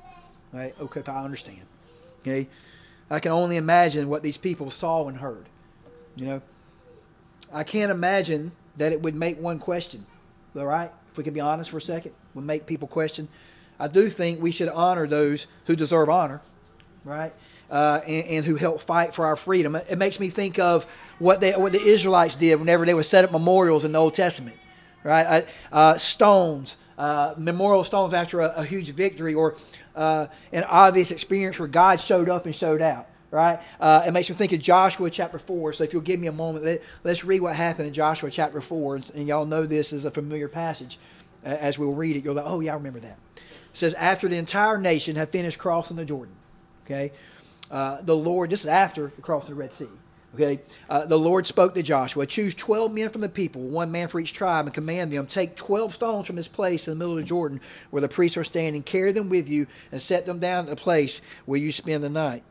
[0.53, 0.75] Right?
[0.79, 1.65] Okay, I understand.
[2.21, 2.47] Okay?
[3.09, 5.45] I can only imagine what these people saw and heard.
[6.15, 6.41] You know?
[7.51, 10.05] I can't imagine that it would make one question.
[10.55, 10.91] All right?
[11.11, 13.27] If we can be honest for a second, would make people question.
[13.79, 16.41] I do think we should honor those who deserve honor,
[17.03, 17.33] right?
[17.69, 19.75] Uh, and, and, who helped fight for our freedom.
[19.75, 20.85] It makes me think of
[21.17, 24.13] what they what the Israelites did whenever they would set up memorials in the Old
[24.13, 24.55] Testament,
[25.03, 25.47] right?
[25.71, 29.55] Uh, stones, uh, memorial stones after a, a, huge victory, or
[29.95, 33.07] uh, an obvious experience where God showed up and showed out.
[33.31, 33.59] Right?
[33.79, 35.73] Uh, it makes me think of Joshua chapter 4.
[35.73, 38.61] So if you'll give me a moment, let, let's read what happened in Joshua chapter
[38.61, 38.95] 4.
[39.15, 40.99] And, y'all know this is a familiar passage.
[41.43, 43.17] As we'll read it, you'll like, oh, yeah, I remember that.
[43.35, 43.41] It
[43.73, 46.35] says, After the entire nation had finished crossing the Jordan,
[46.85, 47.11] okay,
[47.71, 49.87] uh, the Lord, this is after the crossing the Red Sea.
[50.35, 54.07] Okay, uh, the Lord spoke to Joshua, choose 12 men from the people, one man
[54.07, 57.15] for each tribe, and command them, take 12 stones from this place in the middle
[57.15, 60.39] of the Jordan where the priests are standing, carry them with you, and set them
[60.39, 62.41] down at the place where you spend the night.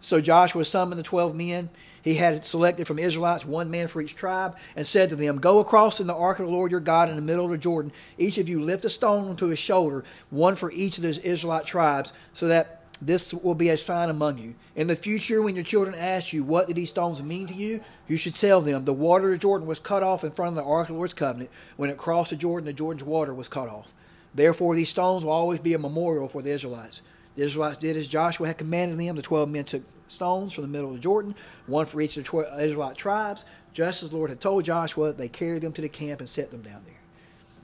[0.00, 1.68] So Joshua summoned the 12 men.
[2.02, 5.58] He had selected from Israelites one man for each tribe, and said to them, Go
[5.58, 7.90] across in the ark of the Lord your God in the middle of the Jordan.
[8.18, 11.66] Each of you lift a stone onto his shoulder, one for each of those Israelite
[11.66, 14.54] tribes, so that this will be a sign among you.
[14.74, 17.80] In the future, when your children ask you, What these stones mean to you?
[18.08, 20.70] you should tell them, The water of Jordan was cut off in front of the
[20.70, 21.50] ark of the Lord's covenant.
[21.76, 23.92] When it crossed the Jordan, the Jordan's water was cut off.
[24.34, 27.02] Therefore, these stones will always be a memorial for the Israelites.
[27.34, 29.16] The Israelites did as Joshua had commanded them.
[29.16, 31.34] The twelve men took stones from the middle of the Jordan,
[31.66, 35.12] one for each of the 12 Israelite tribes, just as the Lord had told Joshua.
[35.12, 36.94] They carried them to the camp and set them down there.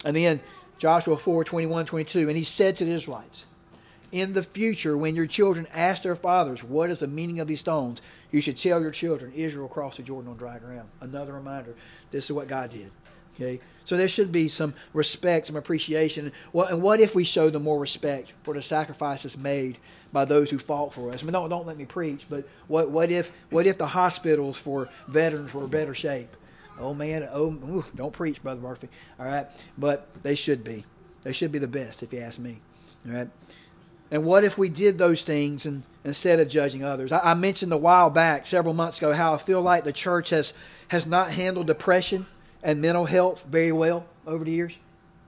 [0.05, 0.40] And then
[0.79, 2.29] Joshua 4 21 22.
[2.29, 3.47] And he said to the Israelites,
[4.12, 7.61] in the future, when your children ask their fathers, What is the meaning of these
[7.61, 8.01] stones?
[8.31, 10.88] you should tell your children, Israel crossed the Jordan on dry ground.
[11.01, 11.75] Another reminder
[12.11, 12.90] this is what God did.
[13.35, 13.61] Okay?
[13.85, 16.33] So there should be some respect, some appreciation.
[16.53, 19.79] Well, and what if we show them more respect for the sacrifices made
[20.12, 21.22] by those who fought for us?
[21.22, 24.59] I mean, don't, don't let me preach, but what, what, if, what if the hospitals
[24.59, 26.35] for veterans were in better shape?
[26.79, 28.88] Oh, man, oh, don't preach, Brother Murphy.
[29.18, 29.46] All right?
[29.77, 30.85] But they should be.
[31.22, 32.61] They should be the best, if you ask me.
[33.07, 33.29] All right?
[34.12, 37.12] And what if we did those things and, instead of judging others?
[37.12, 40.31] I, I, mentioned a while back, several months ago, how I feel like the church
[40.31, 40.53] has,
[40.88, 42.27] has not handled depression
[42.62, 44.79] and mental health very well over the years.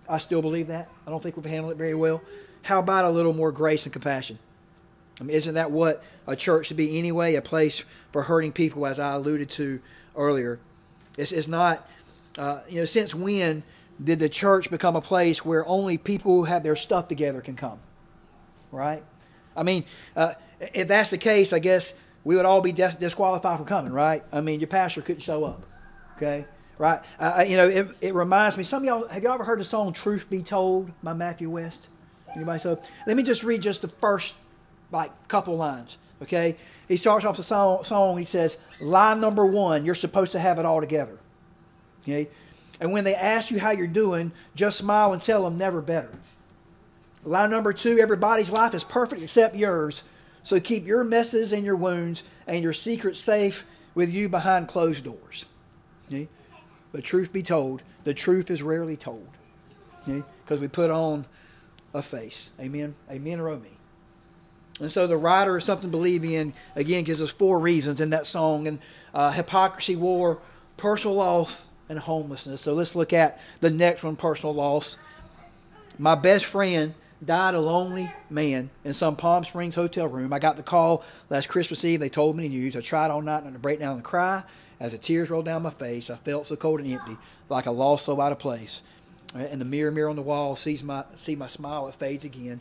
[0.06, 0.90] I still believe that.
[1.06, 2.20] I don't think we've handled it very well.
[2.60, 4.38] How about a little more grace and compassion?
[5.18, 7.36] I mean, isn't that what a church should be anyway?
[7.36, 9.80] A place for hurting people, as I alluded to
[10.14, 10.58] earlier.
[11.16, 11.88] It's, it's not,
[12.36, 13.62] uh, you know, since when
[14.02, 17.56] did the church become a place where only people who have their stuff together can
[17.56, 17.78] come?
[18.74, 19.02] Right?
[19.56, 19.84] I mean,
[20.16, 23.92] uh, if that's the case, I guess we would all be dis- disqualified from coming,
[23.92, 24.22] right?
[24.32, 25.64] I mean, your pastor couldn't show up,
[26.16, 26.46] okay?
[26.76, 27.00] Right?
[27.20, 28.64] Uh, you know, it, it reminds me.
[28.64, 31.88] Some of y'all have y'all ever heard the song "Truth Be Told" by Matthew West?
[32.34, 32.58] Anybody?
[32.58, 34.34] So let me just read just the first
[34.90, 35.98] like couple lines.
[36.20, 36.56] Okay,
[36.88, 37.84] he starts off the song.
[37.84, 41.16] song he says, "Line number one, you're supposed to have it all together."
[42.02, 42.28] Okay,
[42.80, 46.10] and when they ask you how you're doing, just smile and tell them never better.
[47.24, 50.02] Line number two everybody's life is perfect except yours.
[50.42, 55.04] So keep your messes and your wounds and your secrets safe with you behind closed
[55.04, 55.46] doors.
[56.92, 59.26] But truth be told, the truth is rarely told.
[60.06, 61.24] Because we put on
[61.94, 62.50] a face.
[62.60, 62.94] Amen.
[63.10, 63.70] Amen or.
[64.80, 68.10] And so the writer of Something to Believe in, again, gives us four reasons in
[68.10, 68.66] that song.
[68.66, 68.78] And
[69.14, 70.38] uh, hypocrisy, war,
[70.76, 72.60] personal loss, and homelessness.
[72.60, 74.98] So let's look at the next one personal loss.
[75.98, 80.32] My best friend died a lonely man in some Palm Springs hotel room.
[80.32, 82.00] I got the call last Christmas Eve.
[82.00, 82.76] They told me the news.
[82.76, 84.42] I tried all night not to break down and cry.
[84.80, 87.16] As the tears rolled down my face, I felt so cold and empty,
[87.48, 88.82] like a lost soul out of place.
[89.34, 91.88] And the mirror, mirror on the wall, sees my see my smile.
[91.88, 92.60] It fades again.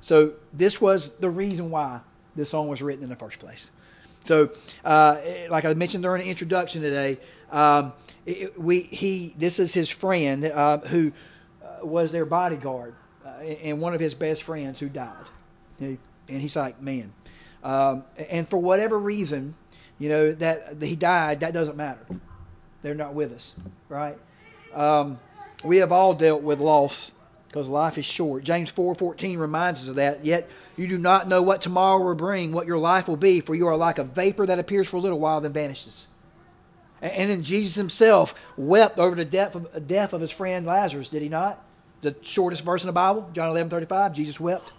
[0.00, 2.00] So this was the reason why
[2.36, 3.70] this song was written in the first place.
[4.24, 4.50] So,
[4.84, 5.18] uh,
[5.50, 7.18] like I mentioned during the introduction today,
[7.50, 7.92] um,
[8.26, 11.12] it, we he this is his friend uh, who
[11.62, 12.94] uh, was their bodyguard
[13.44, 15.26] and one of his best friends who died.
[15.80, 17.12] And he's like, man.
[17.62, 19.54] Um, and for whatever reason,
[19.98, 22.04] you know, that he died, that doesn't matter.
[22.82, 23.54] They're not with us,
[23.88, 24.18] right?
[24.74, 25.18] Um,
[25.64, 27.12] we have all dealt with loss
[27.48, 28.44] because life is short.
[28.44, 30.24] James 4:14 reminds us of that.
[30.24, 33.54] Yet you do not know what tomorrow will bring, what your life will be, for
[33.54, 36.08] you are like a vapor that appears for a little while then vanishes.
[37.00, 41.22] And then Jesus himself wept over the death of, death of his friend Lazarus, did
[41.22, 41.62] he not?
[42.04, 44.72] The shortest verse in the Bible, John 11 35, Jesus wept.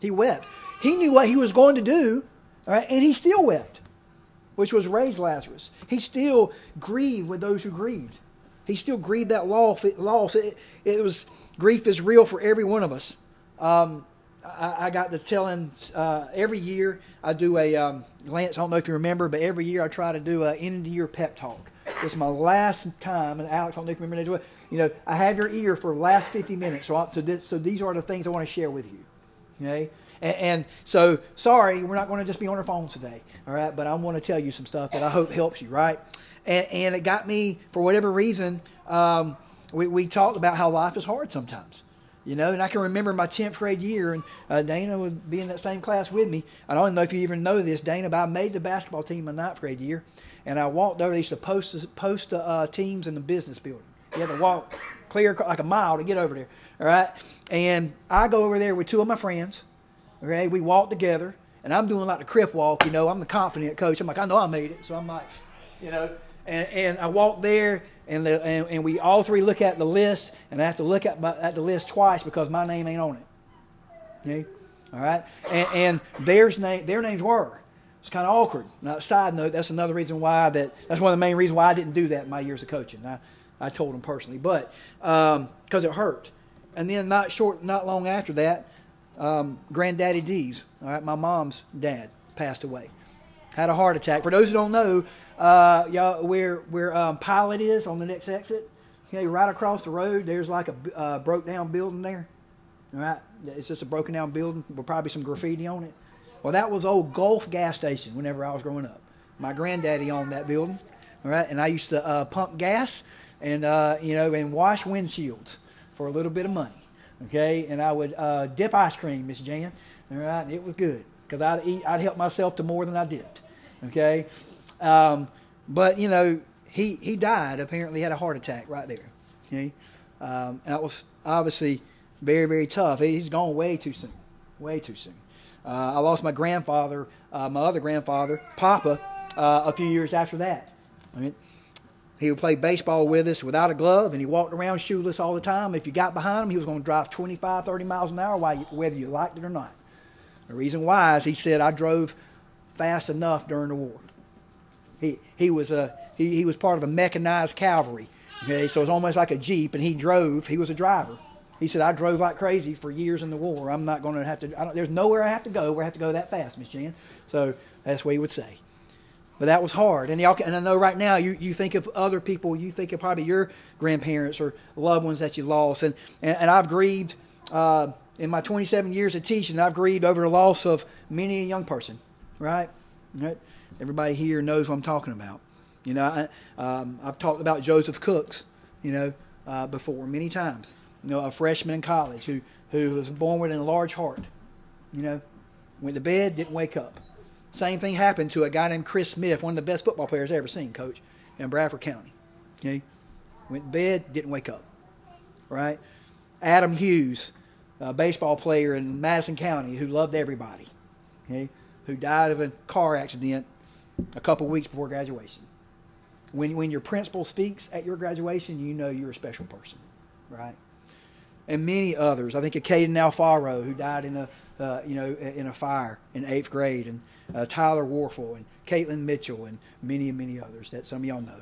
[0.00, 0.46] He wept.
[0.82, 2.24] He knew what he was going to do,
[2.66, 3.80] all right, and he still wept,
[4.54, 5.70] which was raise Lazarus.
[5.88, 8.18] He still grieved with those who grieved.
[8.64, 9.84] He still grieved that loss.
[9.84, 11.26] It, it was
[11.58, 13.16] grief is real for every one of us.
[13.58, 14.04] Um,
[14.44, 18.56] I, I, got to telling uh, every year I do a um, Lance.
[18.56, 20.78] I don't know if you remember, but every year I try to do an end
[20.78, 21.70] of the year pep talk.
[22.02, 24.44] It's my last time, and Alex, I don't know if you remember that.
[24.70, 27.44] You know, I have your ear for the last 50 minutes, so, I, so, this,
[27.44, 28.98] so these are the things I want to share with you.
[29.60, 29.90] Okay?
[30.20, 33.54] And, and so, sorry, we're not going to just be on our phones today, all
[33.54, 33.74] right?
[33.74, 35.98] But I want to tell you some stuff that I hope helps you, right?
[36.46, 39.36] And, and it got me, for whatever reason, um,
[39.72, 41.82] we, we talked about how life is hard sometimes.
[42.24, 45.40] You know, and I can remember my 10th grade year, and uh, Dana would be
[45.40, 46.44] in that same class with me.
[46.68, 49.24] I don't know if you even know this, Dana, but I made the basketball team
[49.24, 50.04] my ninth grade year
[50.48, 51.12] and I walked over.
[51.12, 53.84] They used to post post uh, teams in the business building.
[54.14, 54.74] You had to walk
[55.10, 56.48] clear like a mile to get over there.
[56.80, 57.08] All right,
[57.50, 59.64] and I go over there with two of my friends.
[60.24, 62.86] Okay, we walk together, and I'm doing like the crip walk.
[62.86, 64.00] You know, I'm the confident coach.
[64.00, 65.28] I'm like, I know I made it, so I'm like,
[65.82, 66.10] you know,
[66.46, 69.86] and and I walk there, and the, and, and we all three look at the
[69.86, 72.88] list, and I have to look at my, at the list twice because my name
[72.88, 73.22] ain't on it.
[74.22, 74.48] Okay,
[74.94, 77.52] all right, and, and their name their names were.
[78.00, 78.66] It's kind of awkward.
[78.80, 81.66] Now, side note, that's another reason why that that's one of the main reasons why
[81.66, 83.04] I didn't do that in my years of coaching.
[83.04, 83.18] I,
[83.60, 86.30] I told him personally, but because um, it hurt.
[86.76, 88.68] And then not short, not long after that,
[89.18, 92.88] um, Granddaddy D's, all right, my mom's dad passed away,
[93.56, 94.22] had a heart attack.
[94.22, 95.04] For those who don't know,
[95.38, 98.70] uh, y'all, where where um, Pilot is on the next exit,
[99.08, 102.28] okay, right across the road, there's like a uh, broke down building there.
[102.94, 105.92] All right, it's just a broken down building with probably some graffiti on it.
[106.42, 109.00] Well, that was old Gulf gas station whenever I was growing up.
[109.38, 110.78] My granddaddy owned that building,
[111.24, 113.04] all right, and I used to uh, pump gas
[113.40, 115.58] and uh, you know and wash windshields
[115.94, 116.74] for a little bit of money,
[117.26, 117.66] okay.
[117.68, 119.72] And I would uh, dip ice cream, Miss Jan,
[120.10, 122.96] all right, and it was good because I'd eat, I'd help myself to more than
[122.96, 123.42] I dipped,
[123.86, 124.26] okay.
[124.80, 125.28] Um,
[125.68, 127.60] but you know, he he died.
[127.60, 129.08] Apparently, had a heart attack right there,
[129.46, 129.72] okay.
[130.20, 131.80] Um, and that was obviously
[132.22, 132.98] very very tough.
[132.98, 134.12] He's gone way too soon,
[134.58, 135.14] way too soon.
[135.68, 138.98] Uh, I lost my grandfather, uh, my other grandfather, Papa,
[139.36, 140.72] uh, a few years after that.
[141.14, 141.34] Right?
[142.18, 145.34] He would play baseball with us without a glove, and he walked around shoeless all
[145.34, 145.74] the time.
[145.74, 148.38] If you got behind him, he was going to drive 25, 30 miles an hour,
[148.38, 149.72] whether you liked it or not.
[150.48, 152.14] The reason why is he said, I drove
[152.72, 154.00] fast enough during the war.
[155.02, 158.08] He, he, was, a, he, he was part of a mechanized cavalry.
[158.44, 160.46] Okay, so it was almost like a Jeep, and he drove.
[160.46, 161.18] He was a driver.
[161.60, 163.70] He said, I drove like crazy for years in the war.
[163.70, 165.94] I'm not going to have to, there's nowhere I have to go where I have
[165.94, 166.94] to go that fast, Miss Jan.
[167.26, 168.58] So that's what he would say.
[169.38, 170.10] But that was hard.
[170.10, 172.92] And, y'all, and I know right now you, you think of other people, you think
[172.92, 175.82] of probably your grandparents or loved ones that you lost.
[175.82, 177.14] And, and, and I've grieved,
[177.52, 181.44] uh, in my 27 years of teaching, I've grieved over the loss of many a
[181.44, 181.98] young person,
[182.38, 182.68] right?
[183.14, 183.38] right?
[183.80, 185.40] Everybody here knows what I'm talking about.
[185.84, 188.44] You know, I, um, I've talked about Joseph Cooks,
[188.82, 189.12] you know,
[189.46, 193.52] uh, before many times you know, a freshman in college who, who was born with
[193.52, 194.20] a large heart.
[194.92, 195.20] You know,
[195.80, 197.00] went to bed, didn't wake up.
[197.50, 200.30] Same thing happened to a guy named Chris Smith, one of the best football players
[200.30, 201.00] I ever seen, coach,
[201.38, 202.12] in Bradford County.
[202.60, 202.82] Okay?
[203.48, 204.62] Went to bed, didn't wake up.
[205.48, 205.78] Right?
[206.42, 207.32] Adam Hughes,
[207.80, 210.66] a baseball player in Madison County who loved everybody.
[211.24, 211.48] Okay?
[211.86, 213.46] Who died of a car accident
[214.14, 215.42] a couple weeks before graduation.
[216.32, 219.78] When, when your principal speaks at your graduation, you know you're a special person.
[220.30, 220.54] Right?
[221.48, 222.34] And many others.
[222.34, 224.28] I think of Caden Alfaro, who died in a
[224.60, 227.00] uh, you know in a fire in eighth grade, and
[227.34, 231.20] uh, Tyler Warfel, and Caitlin Mitchell, and many and many others that some of y'all
[231.20, 231.40] know.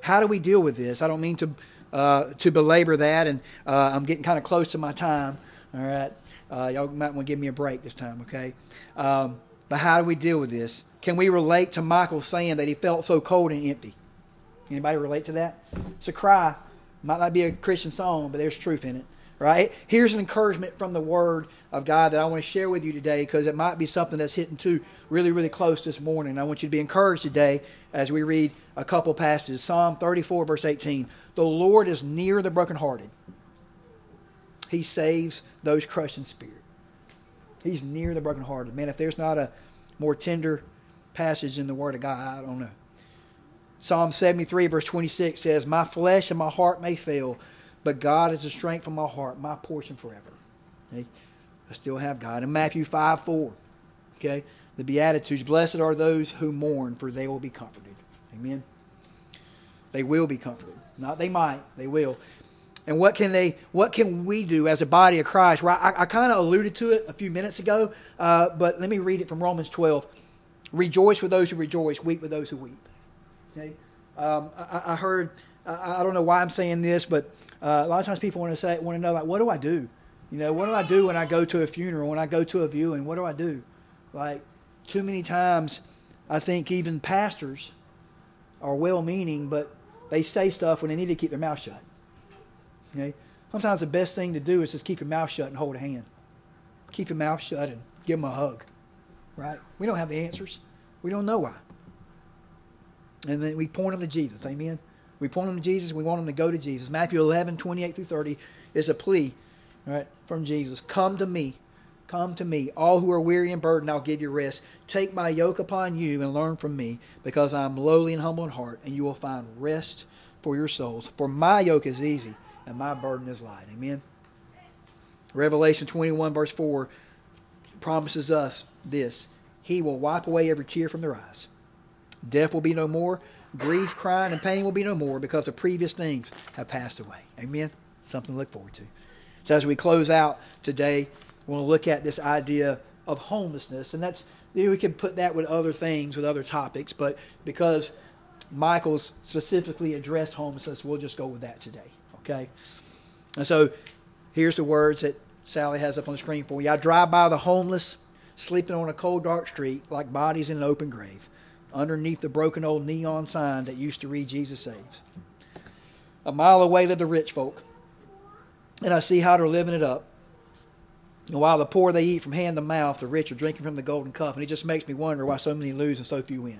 [0.00, 1.02] How do we deal with this?
[1.02, 1.50] I don't mean to
[1.92, 5.36] uh, to belabor that, and uh, I'm getting kind of close to my time.
[5.74, 6.12] All right,
[6.50, 8.54] uh, y'all might want to give me a break this time, okay?
[8.96, 10.84] Um, but how do we deal with this?
[11.02, 13.94] Can we relate to Michael saying that he felt so cold and empty?
[14.70, 15.62] Anybody relate to that?
[15.98, 16.54] It's a cry.
[17.02, 19.04] Might not be a Christian song, but there's truth in it
[19.38, 19.72] right?
[19.86, 22.92] Here's an encouragement from the Word of God that I want to share with you
[22.92, 26.38] today because it might be something that's hitting too really, really close this morning.
[26.38, 27.60] I want you to be encouraged today
[27.92, 29.62] as we read a couple passages.
[29.62, 31.06] Psalm 34, verse 18.
[31.34, 33.10] The Lord is near the brokenhearted,
[34.70, 36.54] He saves those crushed in spirit.
[37.62, 38.74] He's near the brokenhearted.
[38.74, 39.50] Man, if there's not a
[39.98, 40.62] more tender
[41.14, 42.70] passage in the Word of God, I don't know.
[43.80, 47.38] Psalm 73, verse 26 says, My flesh and my heart may fail
[47.86, 50.32] but God is the strength of my heart, my portion forever.
[50.92, 51.06] Okay?
[51.70, 52.42] I still have God.
[52.42, 53.52] In Matthew 5 4,
[54.16, 54.42] okay,
[54.76, 57.94] the Beatitudes, blessed are those who mourn, for they will be comforted.
[58.34, 58.64] Amen.
[59.92, 60.74] They will be comforted.
[60.98, 62.18] Not they might, they will.
[62.88, 63.54] And what can they?
[63.70, 65.62] What can we do as a body of Christ?
[65.62, 65.78] Right?
[65.80, 68.98] I, I kind of alluded to it a few minutes ago, uh, but let me
[68.98, 70.08] read it from Romans 12.
[70.72, 72.78] Rejoice with those who rejoice, weep with those who weep.
[73.52, 73.74] Okay.
[74.18, 75.30] Um, I, I, heard
[75.66, 78.52] I, don't know why I'm saying this, but uh, a lot of times people want
[78.52, 79.88] to say, want to know, like, what do I do?
[80.30, 82.44] You know, what do I do when I go to a funeral, when I go
[82.44, 83.04] to a viewing?
[83.04, 83.62] What do I do?
[84.12, 84.42] Like,
[84.86, 85.80] too many times,
[86.30, 87.72] I think even pastors
[88.62, 89.74] are well-meaning, but
[90.10, 91.82] they say stuff when they need to keep their mouth shut.
[92.94, 93.14] Okay?
[93.52, 95.78] Sometimes the best thing to do is just keep your mouth shut and hold a
[95.78, 96.04] hand.
[96.92, 98.64] Keep your mouth shut and give them a hug.
[99.36, 99.58] Right?
[99.78, 100.60] We don't have the answers.
[101.02, 101.54] We don't know why.
[103.28, 104.44] And then we point them to Jesus.
[104.46, 104.78] Amen.
[105.20, 105.92] We point them to Jesus.
[105.92, 106.90] We want them to go to Jesus.
[106.90, 108.38] Matthew 11, 28 through 30
[108.74, 109.32] is a plea
[109.86, 110.80] right, from Jesus.
[110.80, 111.54] Come to me.
[112.06, 112.70] Come to me.
[112.76, 114.64] All who are weary and burdened, I'll give you rest.
[114.86, 118.44] Take my yoke upon you and learn from me, because I am lowly and humble
[118.44, 120.06] in heart, and you will find rest
[120.42, 121.08] for your souls.
[121.16, 122.34] For my yoke is easy,
[122.66, 123.64] and my burden is light.
[123.72, 124.02] Amen.
[125.34, 126.88] Revelation 21, verse 4
[127.80, 129.28] promises us this
[129.62, 131.48] He will wipe away every tear from their eyes.
[132.28, 133.20] Death will be no more.
[133.56, 137.18] Grief, crying, and pain will be no more because the previous things have passed away.
[137.38, 137.70] Amen?
[138.08, 138.82] Something to look forward to.
[139.44, 141.06] So as we close out today,
[141.46, 143.94] we want to look at this idea of homelessness.
[143.94, 147.92] And that's we could put that with other things, with other topics, but because
[148.50, 151.90] Michaels specifically addressed homelessness, we'll just go with that today.
[152.20, 152.48] Okay?
[153.36, 153.70] And so
[154.32, 156.70] here's the words that Sally has up on the screen for you.
[156.70, 157.98] I drive by the homeless
[158.36, 161.28] sleeping on a cold, dark street like bodies in an open grave
[161.72, 165.02] underneath the broken old neon sign that used to read Jesus Saves.
[166.24, 167.62] A mile away live the rich folk,
[168.82, 170.04] and I see how they're living it up.
[171.28, 173.76] And while the poor they eat from hand to mouth, the rich are drinking from
[173.76, 174.34] the golden cup.
[174.34, 176.58] And it just makes me wonder why so many lose and so few win.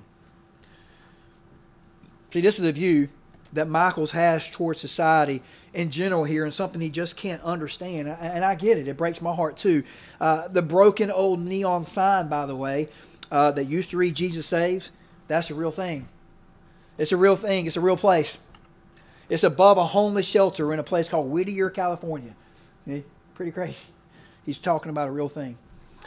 [2.31, 3.09] See, this is a view
[3.53, 5.43] that Michaels has towards society
[5.73, 8.09] in general here, and something he just can't understand.
[8.09, 9.85] And I get it; it breaks my heart too.
[10.21, 12.89] Uh, the broken old neon sign, by the way,
[13.31, 14.91] uh, that used to read "Jesus saves,"
[15.29, 16.09] that's a real thing.
[16.99, 17.67] It's a real thing.
[17.67, 18.39] It's a real place.
[19.29, 22.35] It's above a homeless shelter in a place called Whittier, California.
[23.35, 23.87] Pretty crazy.
[24.45, 25.57] He's talking about a real thing.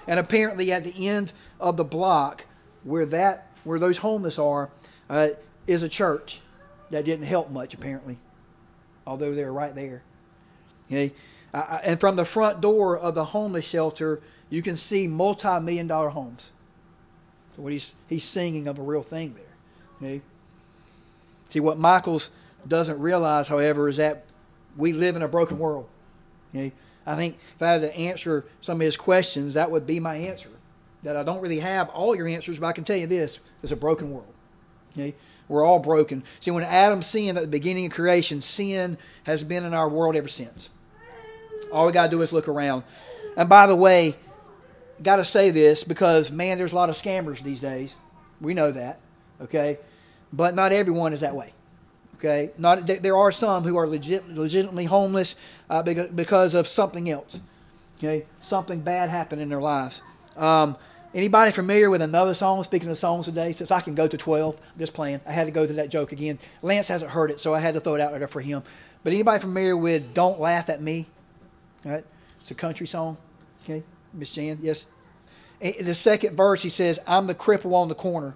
[0.08, 2.46] And apparently, at the end of the block
[2.84, 4.70] where that where those homeless are,
[5.10, 5.28] uh,
[5.68, 6.40] is a church
[6.90, 8.18] that didn't help much, apparently,
[9.06, 10.02] although they're right there.
[10.88, 11.14] Okay?
[11.54, 15.88] Uh, and from the front door of the homeless shelter, you can see multi million
[15.88, 16.50] dollar homes.
[17.60, 20.22] So, what he's, he's singing of a real thing there.
[21.49, 22.32] See, what Michaels
[22.66, 24.24] doesn't realize, however, is that
[24.78, 25.89] we live in a broken world.
[27.05, 30.16] I think if I had to answer some of his questions, that would be my
[30.16, 30.49] answer.
[31.03, 33.74] That I don't really have all your answers, but I can tell you this: it's
[33.74, 34.34] a broken world.
[35.49, 36.24] We're all broken.
[36.39, 40.16] See, when Adam sinned at the beginning of creation, sin has been in our world
[40.16, 40.70] ever since.
[41.74, 42.84] All we got to do is look around.
[43.36, 44.16] And by the way,
[45.02, 47.95] got to say this because, man, there's a lot of scammers these days.
[48.41, 49.00] We know that.
[49.41, 49.78] Okay?
[50.32, 51.54] But not everyone is that way.
[52.16, 52.52] Okay?
[52.58, 55.36] Not, there are some who are legit, legitimately homeless
[55.70, 57.39] uh, because of something else.
[57.97, 58.26] Okay?
[58.41, 60.02] Something bad happened in their lives.
[60.38, 60.76] Um,
[61.14, 62.64] Anybody familiar with another song?
[62.64, 65.22] Speaking of songs today, since I can go to 12, I'm just playing.
[65.26, 66.38] I had to go to that joke again.
[66.62, 68.62] Lance hasn't heard it, so I had to throw it out there for him.
[69.04, 71.08] But anybody familiar with Don't Laugh at Me?
[71.84, 72.06] All right?
[72.39, 73.18] It's a country song.
[73.64, 73.82] Okay?
[74.14, 74.86] Miss Jan, yes?
[75.60, 78.36] In the second verse, he says, I'm the cripple on the corner.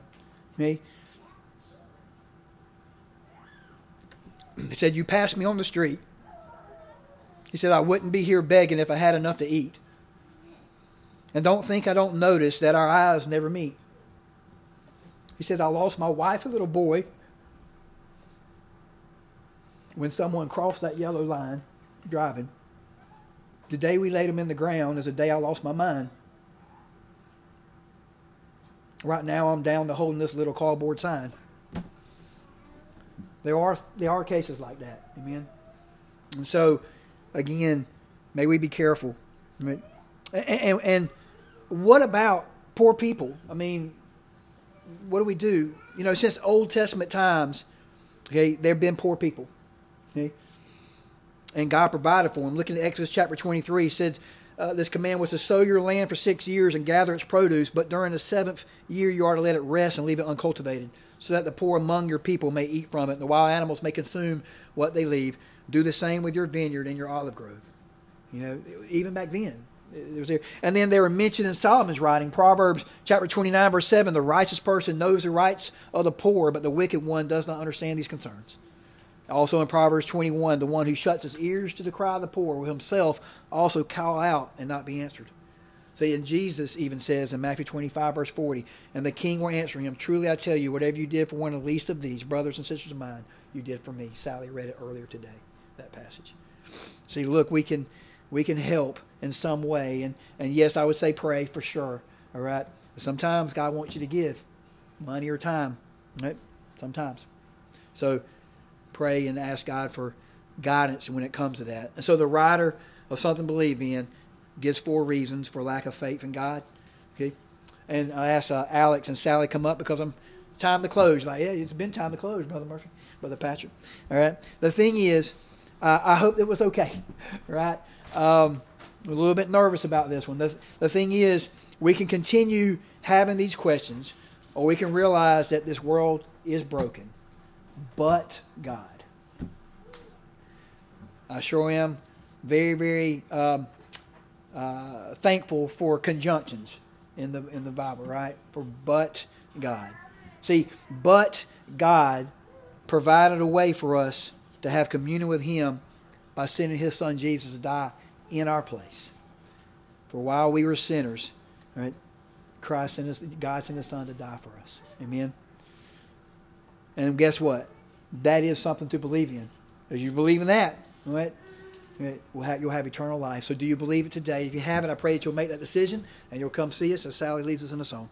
[0.55, 0.79] Okay?
[4.69, 5.99] He said, You passed me on the street.
[7.51, 9.77] He said, I wouldn't be here begging if I had enough to eat.
[11.33, 13.75] And don't think I don't notice that our eyes never meet.
[15.37, 17.05] He says, I lost my wife and little boy
[19.95, 21.61] when someone crossed that yellow line
[22.09, 22.49] driving.
[23.73, 26.11] The day we laid him in the ground is the day I lost my mind.
[29.03, 31.33] Right now, I'm down to holding this little cardboard sign.
[33.43, 35.47] There are there are cases like that, amen.
[36.35, 36.81] And so,
[37.33, 37.87] again,
[38.35, 39.15] may we be careful.
[39.57, 39.81] And,
[40.31, 41.09] and, and
[41.69, 42.45] what about
[42.75, 43.35] poor people?
[43.49, 43.91] I mean,
[45.09, 45.73] what do we do?
[45.97, 47.65] You know, since Old Testament times,
[48.29, 49.47] okay, there have been poor people.
[50.11, 50.31] Okay?
[51.55, 52.55] And God provided for him.
[52.55, 54.19] Looking at Exodus chapter 23, he says,
[54.57, 57.69] uh, this command was to sow your land for six years and gather its produce,
[57.69, 60.89] but during the seventh year you are to let it rest and leave it uncultivated,
[61.17, 63.81] so that the poor among your people may eat from it, and the wild animals
[63.81, 64.43] may consume
[64.75, 65.37] what they leave.
[65.69, 67.61] Do the same with your vineyard and your olive grove.
[68.31, 69.65] You know, even back then.
[70.63, 74.59] And then they were mentioned in Solomon's writing, Proverbs chapter 29, verse 7 The righteous
[74.59, 78.07] person knows the rights of the poor, but the wicked one does not understand these
[78.07, 78.57] concerns.
[79.29, 82.27] Also in Proverbs 21, the one who shuts his ears to the cry of the
[82.27, 85.27] poor will himself also call out and not be answered.
[85.95, 88.65] See, and Jesus even says in Matthew 25, verse 40,
[88.95, 91.53] and the king will answer him, Truly I tell you, whatever you did for one
[91.53, 94.09] of the least of these, brothers and sisters of mine, you did for me.
[94.15, 95.35] Sally read it earlier today,
[95.77, 96.33] that passage.
[97.07, 97.85] See, look, we can
[98.31, 100.01] we can help in some way.
[100.01, 102.01] And, and yes, I would say pray for sure.
[102.33, 102.65] All right.
[102.97, 104.43] Sometimes God wants you to give
[104.99, 105.77] money or time.
[106.21, 106.35] Right?
[106.75, 107.27] Sometimes.
[107.93, 108.21] So
[108.93, 110.15] pray and ask God for
[110.61, 111.91] guidance when it comes to that.
[111.95, 112.75] And so the writer
[113.09, 114.07] of Something to Believe in
[114.59, 116.63] gives four reasons for lack of faith in God.
[117.15, 117.33] Okay.
[117.89, 120.13] And I asked uh, Alex and Sally come up because I'm
[120.59, 121.25] time to close.
[121.25, 122.89] Like, yeah, it's been time to close, Brother Murphy,
[123.19, 123.71] Brother Patrick.
[124.09, 124.39] All right.
[124.61, 125.33] The thing is,
[125.81, 126.91] uh, I hope it was okay.
[127.47, 127.79] Right.
[128.15, 128.61] Um,
[129.03, 130.37] I'm a little bit nervous about this one.
[130.37, 134.13] The, the thing is, we can continue having these questions,
[134.55, 137.09] or we can realize that this world is broken.
[137.95, 138.87] But God.
[141.29, 141.97] I sure am
[142.43, 143.67] very, very um,
[144.55, 146.79] uh, thankful for conjunctions.
[147.17, 148.35] in the in the Bible, right?
[148.51, 149.25] For but
[149.59, 149.89] God.
[150.41, 151.45] See, but
[151.77, 152.27] God
[152.87, 155.81] provided a way for us to have communion with Him
[156.35, 157.91] by sending His Son Jesus to die
[158.29, 159.13] in our place.
[160.09, 161.31] For while we were sinners,
[161.75, 161.93] right,
[162.61, 164.81] Christ sent us, God sent His Son to die for us.
[165.01, 165.33] Amen.
[166.95, 167.67] And guess what?
[168.21, 169.49] That is something to believe in.
[169.89, 171.33] As you believe in that, right?
[171.99, 173.43] You'll have, you'll have eternal life.
[173.43, 174.47] So, do you believe it today?
[174.47, 177.05] If you haven't, I pray that you'll make that decision and you'll come see us
[177.05, 178.09] as Sally leads us in a song.